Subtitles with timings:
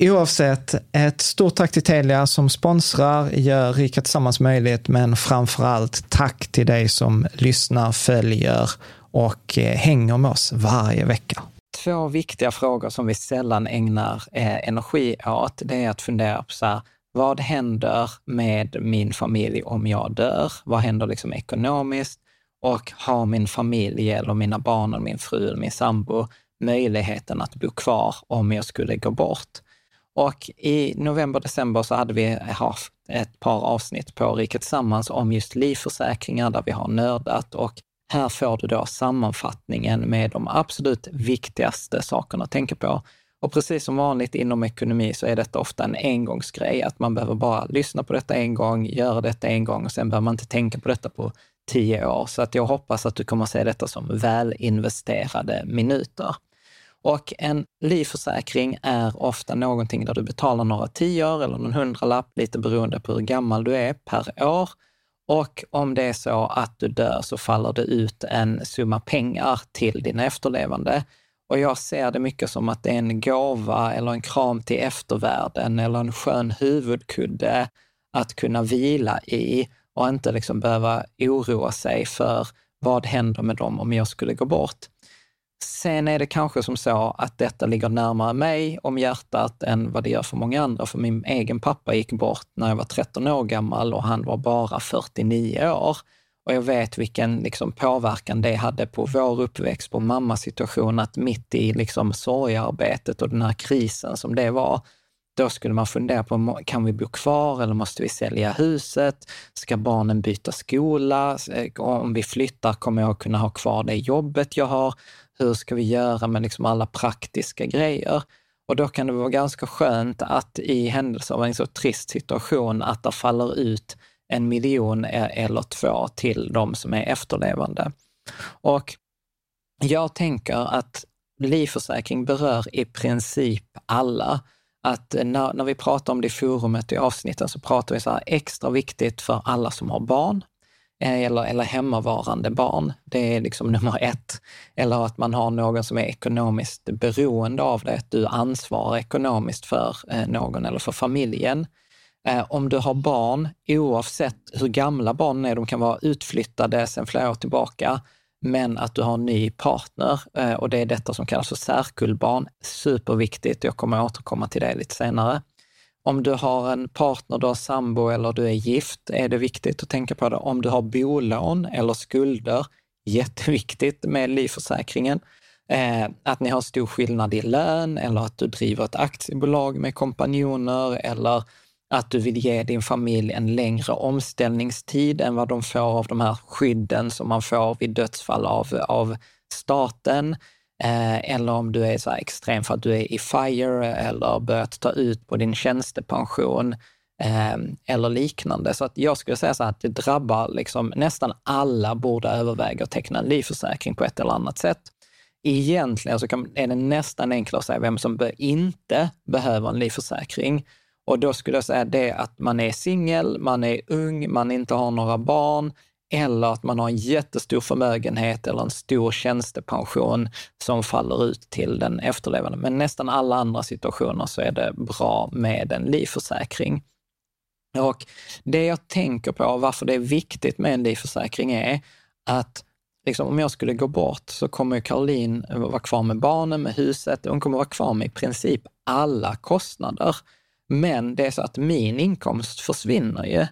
[0.00, 6.10] Oavsett, ett stort tack till Telia som sponsrar, gör Rika Tillsammans möjligt, men framför allt
[6.10, 8.70] tack till dig som lyssnar, följer
[9.10, 11.42] och eh, hänger med oss varje vecka.
[11.84, 16.52] Två viktiga frågor som vi sällan ägnar eh, energi åt, det är att fundera på
[16.52, 16.80] så här,
[17.12, 20.52] vad händer med min familj om jag dör?
[20.64, 22.20] Vad händer liksom ekonomiskt?
[22.62, 26.28] Och har min familj eller mina barn, eller min fru eller min sambo
[26.64, 29.60] möjligheten att bo kvar om jag skulle gå bort?
[30.18, 35.32] Och i november, december så hade vi haft ett par avsnitt på Riket Tillsammans om
[35.32, 37.72] just livförsäkringar där vi har nördat och
[38.12, 43.02] här får du då sammanfattningen med de absolut viktigaste sakerna att tänka på.
[43.42, 47.34] Och precis som vanligt inom ekonomi så är detta ofta en engångsgrej, att man behöver
[47.34, 50.46] bara lyssna på detta en gång, göra detta en gång och sen behöver man inte
[50.46, 51.32] tänka på detta på
[51.70, 52.26] tio år.
[52.26, 56.36] Så att jag hoppas att du kommer att se detta som välinvesterade minuter.
[57.04, 62.58] Och en livförsäkring är ofta någonting där du betalar några tior eller någon hundralapp, lite
[62.58, 64.70] beroende på hur gammal du är, per år.
[65.28, 69.60] Och om det är så att du dör så faller det ut en summa pengar
[69.72, 71.04] till dina efterlevande.
[71.48, 74.78] Och jag ser det mycket som att det är en gåva eller en kram till
[74.78, 77.68] eftervärlden eller en skön huvudkudde
[78.12, 82.48] att kunna vila i och inte liksom behöva oroa sig för
[82.80, 84.86] vad händer med dem om jag skulle gå bort.
[85.64, 90.04] Sen är det kanske som så att detta ligger närmare mig om hjärtat än vad
[90.04, 90.86] det gör för många andra.
[90.86, 94.36] För min egen pappa gick bort när jag var 13 år gammal och han var
[94.36, 95.96] bara 49 år.
[96.46, 101.16] Och jag vet vilken liksom, påverkan det hade på vår uppväxt, på mammas situation, att
[101.16, 104.80] mitt i liksom, sorgearbetet och den här krisen som det var,
[105.38, 109.30] då skulle man fundera på, kan vi bo kvar eller måste vi sälja huset?
[109.54, 111.38] Ska barnen byta skola?
[111.50, 114.94] Eh, om vi flyttar, kommer jag kunna ha kvar det jobbet jag har?
[115.38, 118.22] hur ska vi göra med liksom alla praktiska grejer?
[118.68, 122.82] Och då kan det vara ganska skönt att i händelse av en så trist situation,
[122.82, 123.96] att det faller ut
[124.28, 127.92] en miljon e- eller två till de som är efterlevande.
[128.42, 128.94] Och
[129.80, 131.04] jag tänker att
[131.40, 134.40] livförsäkring berör i princip alla
[134.88, 138.00] att eh, när, när vi pratar om det i forumet i avsnitten så pratar vi
[138.00, 140.44] så här extra viktigt för alla som har barn
[141.00, 142.92] eh, eller, eller hemmavarande barn.
[143.04, 144.40] Det är liksom nummer ett.
[144.76, 149.66] Eller att man har någon som är ekonomiskt beroende av det, att du ansvarar ekonomiskt
[149.66, 151.66] för eh, någon eller för familjen.
[152.48, 157.30] Om du har barn, oavsett hur gamla barnen är, de kan vara utflyttade sedan flera
[157.30, 158.00] år tillbaka,
[158.40, 161.56] men att du har en ny partner eh, och det är detta som kallas för
[161.56, 162.48] särkullbarn.
[162.62, 165.42] Superviktigt, jag kommer återkomma till det lite senare.
[166.04, 169.82] Om du har en partner, du har sambo eller du är gift, är det viktigt
[169.82, 170.36] att tänka på det.
[170.36, 172.66] Om du har bolån eller skulder,
[173.06, 175.20] jätteviktigt med livförsäkringen.
[175.68, 179.94] Eh, att ni har stor skillnad i lön eller att du driver ett aktiebolag med
[179.94, 181.42] kompanjoner eller
[181.90, 186.20] att du vill ge din familj en längre omställningstid än vad de får av de
[186.20, 189.16] här skydden som man får vid dödsfall av, av
[189.54, 190.36] staten.
[190.84, 194.40] Eh, eller om du är så här extrem för att du är i FIRE eller
[194.40, 196.72] börjat ta ut på din tjänstepension
[197.22, 197.56] eh,
[197.86, 198.74] eller liknande.
[198.74, 202.90] Så att jag skulle säga så att det drabbar liksom, nästan alla borde överväga att
[202.90, 204.80] teckna en livförsäkring på ett eller annat sätt.
[205.42, 210.66] Egentligen så kan, är det nästan enklare att säga vem som inte behöver en livförsäkring.
[211.08, 214.74] Och då skulle jag säga det att man är singel, man är ung, man inte
[214.74, 215.72] har några barn
[216.12, 220.28] eller att man har en jättestor förmögenhet eller en stor tjänstepension
[220.64, 222.58] som faller ut till den efterlevande.
[222.58, 226.84] Men nästan alla andra situationer så är det bra med en livförsäkring.
[227.78, 228.06] Och
[228.44, 231.80] det jag tänker på, varför det är viktigt med en livförsäkring är
[232.30, 232.64] att
[233.06, 237.26] liksom, om jag skulle gå bort så kommer Caroline vara kvar med barnen, med huset.
[237.26, 240.16] Hon kommer vara kvar med i princip alla kostnader.
[240.68, 243.46] Men det är så att min inkomst försvinner ju.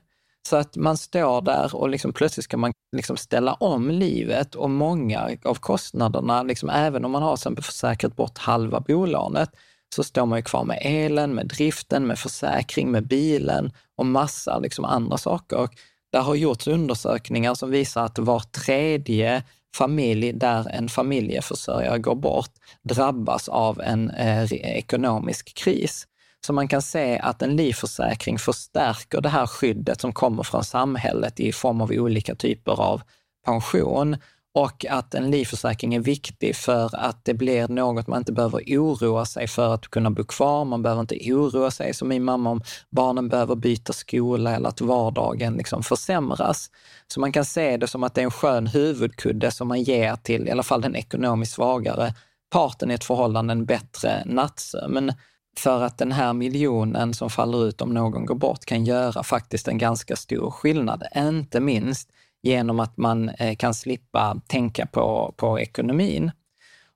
[0.48, 4.70] Så att man står där och liksom plötsligt ska man liksom ställa om livet och
[4.70, 9.50] många av kostnaderna, liksom även om man har försäkrat bort halva bolånet,
[9.94, 14.58] så står man ju kvar med elen, med driften, med försäkring, med bilen och massa
[14.58, 15.56] liksom andra saker.
[15.56, 15.74] Och
[16.12, 19.42] där har gjorts undersökningar som visar att var tredje
[19.76, 22.50] familj där en familjeförsörjare går bort
[22.82, 26.06] drabbas av en eh, ekonomisk kris.
[26.46, 31.40] Så man kan se att en livförsäkring förstärker det här skyddet som kommer från samhället
[31.40, 33.02] i form av olika typer av
[33.44, 34.16] pension
[34.54, 39.24] och att en livförsäkring är viktig för att det blir något man inte behöver oroa
[39.24, 40.64] sig för att kunna bo kvar.
[40.64, 44.80] Man behöver inte oroa sig som min mamma om barnen behöver byta skola eller att
[44.80, 46.70] vardagen liksom försämras.
[47.06, 50.16] Så man kan se det som att det är en skön huvudkudde som man ger
[50.16, 52.14] till i alla fall den ekonomiskt svagare
[52.50, 55.12] parten i ett förhållande en bättre nattsömn.
[55.58, 59.68] För att den här miljonen som faller ut om någon går bort kan göra faktiskt
[59.68, 61.02] en ganska stor skillnad.
[61.16, 62.10] Inte minst
[62.42, 66.30] genom att man eh, kan slippa tänka på, på ekonomin.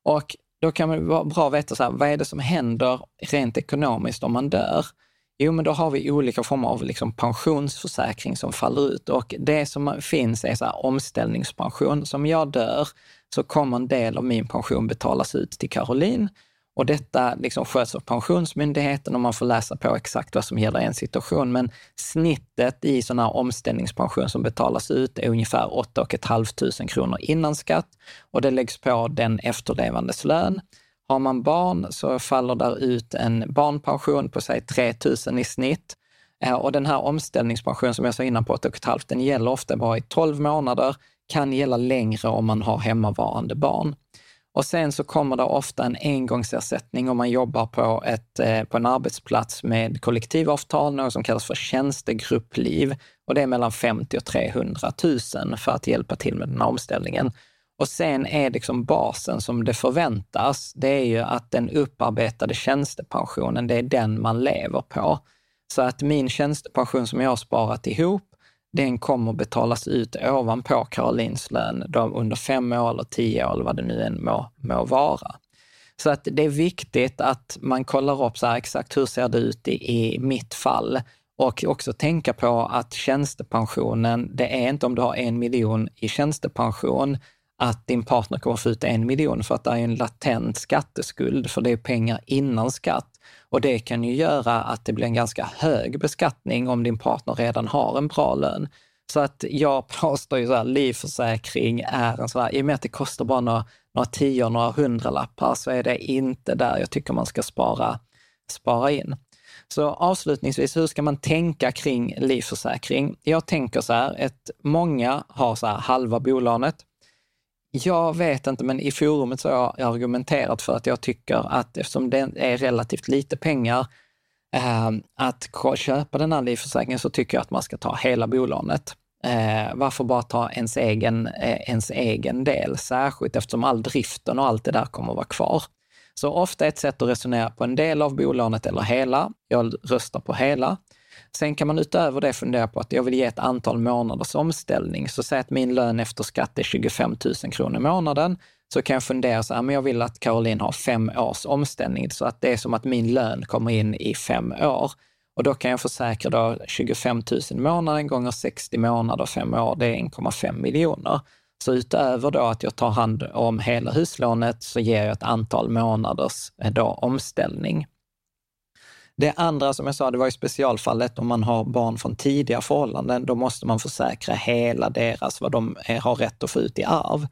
[0.05, 3.01] Och då kan det vara bra att veta, så här, vad är det som händer
[3.23, 4.87] rent ekonomiskt om man dör?
[5.39, 9.67] Jo, men då har vi olika former av liksom pensionsförsäkring som faller ut och det
[9.67, 12.07] som finns är så här, omställningspension.
[12.07, 12.89] Som jag dör
[13.35, 16.29] så kommer en del av min pension betalas ut till Caroline
[16.77, 20.81] och detta liksom sköts av Pensionsmyndigheten och man får läsa på exakt vad som gäller
[20.81, 21.53] i en situation.
[21.53, 26.45] Men snittet i sån här omställningspension som betalas ut är ungefär 8 500
[26.89, 27.89] kronor innan skatt
[28.31, 30.61] och det läggs på den efterlevandes lön.
[31.09, 34.95] Har man barn så faller där ut en barnpension på säg 3
[35.27, 35.97] 000 i snitt.
[36.45, 39.77] Eh, och den här omställningspensionen som jag sa innan på 8 500, den gäller ofta
[39.77, 40.97] bara i 12 månader,
[41.33, 43.97] kan gälla längre om man har hemmavarande barn.
[44.53, 48.77] Och sen så kommer det ofta en engångsersättning om man jobbar på, ett, eh, på
[48.77, 52.95] en arbetsplats med kollektivavtal, något som kallas för tjänstegruppliv.
[53.27, 55.19] Och det är mellan 50 och 300 000
[55.57, 57.33] för att hjälpa till med den här omställningen.
[57.79, 63.67] Och sen är liksom basen som det förväntas, det är ju att den upparbetade tjänstepensionen,
[63.67, 65.19] det är den man lever på.
[65.75, 68.30] Så att min tjänstepension som jag har sparat ihop,
[68.73, 73.65] den kommer betalas ut ovanpå Karolins lön då under fem år eller tio år eller
[73.65, 75.37] vad det nu än må, må vara.
[75.97, 79.39] Så att det är viktigt att man kollar upp så här, exakt hur ser det
[79.39, 81.01] ut i, i mitt fall
[81.39, 86.09] och också tänka på att tjänstepensionen, det är inte om du har en miljon i
[86.09, 87.19] tjänstepension
[87.63, 91.51] att din partner kommer få ut en miljon för att det är en latent skatteskuld,
[91.51, 93.09] för det är pengar innan skatt.
[93.49, 97.35] Och det kan ju göra att det blir en ganska hög beskattning om din partner
[97.35, 98.69] redan har en bra lön.
[99.13, 102.75] Så att jag påstår ju så här, livförsäkring är en sån här, i och med
[102.75, 103.65] att det kostar bara några,
[103.95, 108.01] några tio, några hundralappar, så är det inte där jag tycker man ska spara,
[108.51, 109.17] spara in.
[109.69, 113.17] Så avslutningsvis, hur ska man tänka kring livförsäkring?
[113.23, 116.87] Jag tänker så här, ett, många har så här halva bolånet,
[117.71, 121.77] jag vet inte, men i forumet så har jag argumenterat för att jag tycker att
[121.77, 123.87] eftersom det är relativt lite pengar
[124.57, 128.97] eh, att köpa den här livförsäkringen så tycker jag att man ska ta hela bolånet.
[129.25, 134.47] Eh, varför bara ta ens egen, eh, ens egen del, särskilt eftersom all driften och
[134.47, 135.63] allt det där kommer att vara kvar.
[136.15, 139.31] Så ofta ett sätt att resonera på en del av bolånet eller hela.
[139.49, 140.77] Jag röstar på hela.
[141.37, 145.09] Sen kan man utöver det fundera på att jag vill ge ett antal månaders omställning.
[145.09, 148.39] Så säg att min lön efter skatt är 25 000 kronor i månaden.
[148.73, 152.11] Så kan jag fundera så här, men jag vill att Caroline har fem års omställning,
[152.11, 154.93] så att det är som att min lön kommer in i fem år.
[155.37, 159.77] Och då kan jag försäkra då 25 000 i månaden gånger 60 månader, fem år,
[159.77, 161.21] det är 1,5 miljoner.
[161.65, 165.71] Så utöver då att jag tar hand om hela huslånet så ger jag ett antal
[165.71, 167.87] månaders eh, då omställning.
[169.21, 172.61] Det andra som jag sa, det var i specialfallet om man har barn från tidiga
[172.61, 176.85] förhållanden, då måste man försäkra hela deras, vad de har rätt att få ut i
[176.85, 177.27] arv.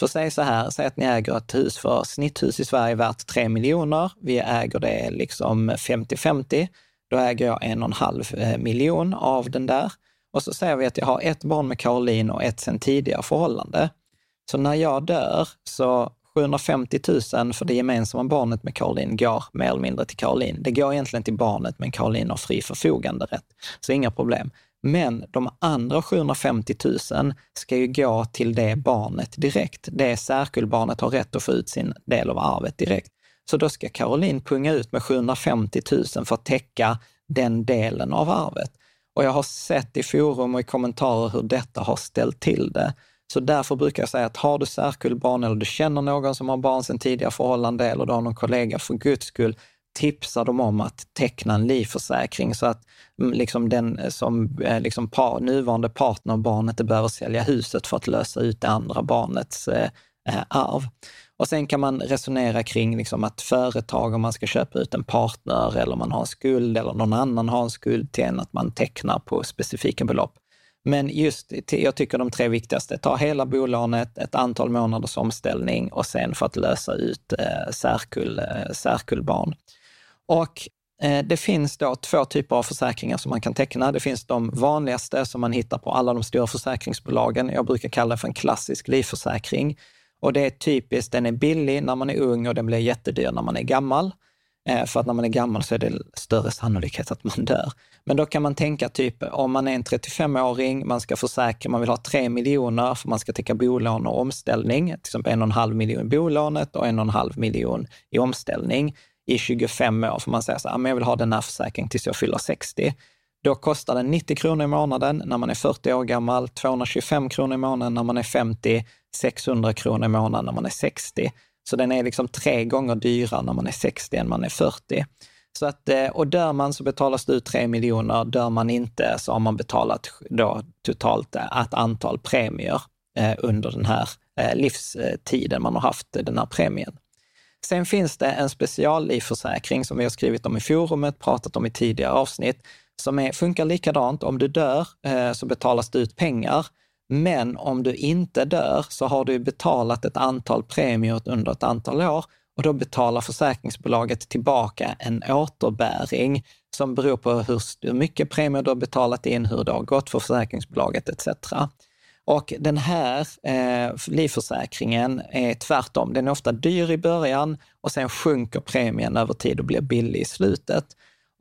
[0.00, 3.26] För säg så här, säg att ni äger ett hus för snitthus i Sverige värt
[3.26, 4.12] 3 miljoner.
[4.20, 6.68] Vi äger det liksom 50-50.
[7.10, 9.92] Då äger jag en och en halv eh, miljon av den där.
[10.32, 13.22] Och så säger vi att jag har ett barn med Caroline och ett sen tidigare
[13.22, 13.90] förhållande.
[14.50, 19.68] Så när jag dör så 750 000 för det gemensamma barnet med Caroline går mer
[19.68, 20.62] eller mindre till Caroline.
[20.62, 23.44] Det går egentligen till barnet, men Caroline har fri förfoganderätt.
[23.80, 24.50] Så inga problem.
[24.82, 29.88] Men de andra 750 000 ska ju gå till det barnet direkt.
[29.92, 33.12] Det särkullbarnet har rätt att få ut sin del av arvet direkt.
[33.50, 36.98] Så då ska Caroline punga ut med 750 000 för att täcka
[37.28, 38.72] den delen av arvet.
[39.14, 42.94] Och jag har sett i forum och i kommentarer hur detta har ställt till det.
[43.32, 46.56] Så därför brukar jag säga att har du särkullbarn eller du känner någon som har
[46.56, 49.56] barn sedan tidigare förhållande eller du har någon kollega, för guds skull,
[49.98, 52.82] tipsa dem om att teckna en livförsäkring så att
[53.20, 57.42] mm, liksom den eh, som eh, liksom par, nuvarande partner och barnet inte behöver sälja
[57.42, 59.90] huset för att lösa ut det andra barnets eh,
[60.28, 60.82] eh, arv.
[61.36, 65.04] Och sen kan man resonera kring liksom att företag, om man ska köpa ut en
[65.04, 68.52] partner eller man har en skuld eller någon annan har en skuld till en, att
[68.52, 70.34] man tecknar på specifika belopp.
[70.84, 76.06] Men just, jag tycker de tre viktigaste, ta hela bolånet, ett antal månaders omställning och
[76.06, 79.54] sen för att lösa ut eh, särkull, eh, särkullbarn.
[80.26, 80.68] Och
[81.02, 83.92] eh, det finns då två typer av försäkringar som man kan teckna.
[83.92, 87.48] Det finns de vanligaste som man hittar på alla de stora försäkringsbolagen.
[87.48, 89.78] Jag brukar kalla det för en klassisk livförsäkring.
[90.20, 93.32] Och det är typiskt, den är billig när man är ung och den blir jättedyr
[93.32, 94.12] när man är gammal.
[94.68, 97.72] Eh, för att när man är gammal så är det större sannolikhet att man dör.
[98.04, 101.80] Men då kan man tänka typ om man är en 35-åring, man ska försäkra, man
[101.80, 105.46] vill ha 3 miljoner för man ska täcka bolån och omställning, till exempel en och
[105.46, 110.04] en halv miljon i bolånet och en och en halv miljon i omställning i 25
[110.04, 110.18] år.
[110.18, 112.38] För man säger så här, ah, jag vill ha den här försäkringen tills jag fyller
[112.38, 112.94] 60.
[113.44, 117.54] Då kostar den 90 kronor i månaden när man är 40 år gammal, 225 kronor
[117.54, 118.84] i månaden när man är 50,
[119.16, 121.32] 600 kronor i månaden när man är 60.
[121.64, 125.04] Så den är liksom tre gånger dyrare när man är 60 än man är 40.
[125.58, 128.24] Så att, eh, och dör man så betalas det ut 3 miljoner.
[128.24, 132.82] Dör man inte så har man betalat då totalt eh, ett antal premier
[133.18, 134.08] eh, under den här
[134.54, 136.96] livstiden man har haft den här premien.
[137.66, 141.70] Sen finns det en speciallivförsäkring som vi har skrivit om i forumet, pratat om i
[141.70, 142.66] tidigare avsnitt,
[143.02, 144.22] som är, funkar likadant.
[144.22, 144.86] Om du dör
[145.34, 146.66] så betalas det ut pengar,
[147.12, 152.02] men om du inte dör så har du betalat ett antal premier under ett antal
[152.02, 152.24] år
[152.56, 156.44] och då betalar försäkringsbolaget tillbaka en återbäring
[156.76, 160.18] som beror på hur mycket premier du har betalat in, hur det har gått för
[160.18, 161.28] försäkringsbolaget etc.
[162.24, 166.12] Och den här eh, livförsäkringen är tvärtom.
[166.12, 170.20] Den är ofta dyr i början och sen sjunker premien över tid och blir billig
[170.20, 170.84] i slutet.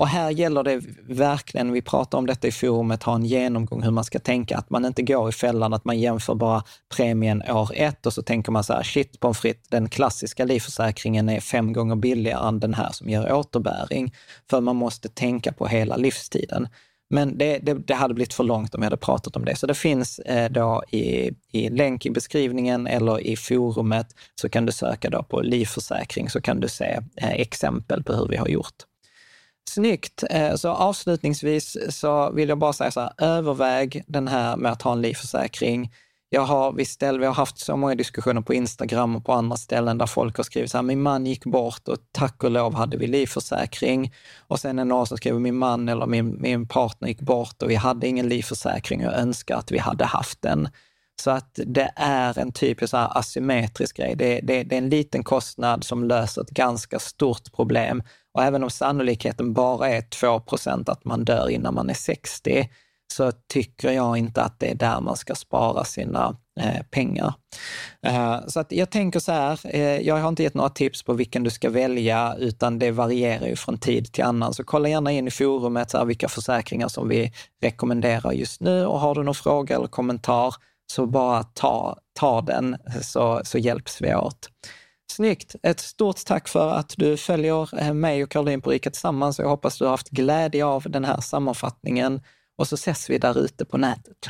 [0.02, 3.92] Och här gäller det verkligen, vi pratar om detta i forumet, ha en genomgång hur
[3.92, 6.64] man ska tänka, att man inte går i fällan att man jämför bara
[6.96, 11.30] premien år ett och så tänker man så här, shit pommes frites, den klassiska livförsäkringen
[11.30, 14.14] är fem gånger billigare än den här som ger återbäring.
[14.50, 16.68] För man måste tänka på hela livstiden.
[17.10, 19.56] Men det, det, det, hade blivit för långt om jag hade pratat om det.
[19.56, 24.08] Så det finns eh, då i, i länk i beskrivningen eller i forumet
[24.42, 28.28] så kan du söka då på livförsäkring så kan du se eh, exempel på hur
[28.28, 28.86] vi har gjort.
[29.74, 30.24] Snyggt!
[30.30, 34.82] Eh, så avslutningsvis så vill jag bara säga så här, överväg den här med att
[34.82, 35.92] ha en livförsäkring.
[36.30, 39.58] Jag har, vi, ställ, vi har haft så många diskussioner på Instagram och på andra
[39.58, 42.74] ställen där folk har skrivit så här, min man gick bort och tack och lov
[42.74, 44.14] hade vi livförsäkring.
[44.48, 47.64] Och sen är det någon som skriver, min man eller min, min partner gick bort
[47.64, 50.70] och vi hade ingen livförsäkring och jag önskar att vi hade haft den.
[51.22, 54.16] Så att det är en typisk asymmetrisk grej.
[54.16, 58.64] Det, det, det är en liten kostnad som löser ett ganska stort problem och även
[58.64, 62.70] om sannolikheten bara är 2% att man dör innan man är 60,
[63.12, 67.34] så tycker jag inte att det är där man ska spara sina, eh, pengar.
[68.08, 71.14] Eh, så att jag tänker så här, eh, jag har inte gett några tips på
[71.14, 74.54] vilken du ska välja, utan det varierar ju från tid till annan.
[74.54, 78.86] Så kolla gärna in i forumet så här, vilka försäkringar som vi rekommenderar just nu
[78.86, 80.56] och har du någon fråga eller kommentar
[80.92, 84.50] så bara ta, ta den så, så hjälps vi åt.
[85.12, 85.56] Snyggt!
[85.64, 89.40] Ett stort tack för att du följer eh, mig och Caroline på Rika Tillsammans.
[89.40, 92.22] Jag hoppas du har haft glädje av den här sammanfattningen
[92.58, 94.30] och så ses vi där ute på nätet.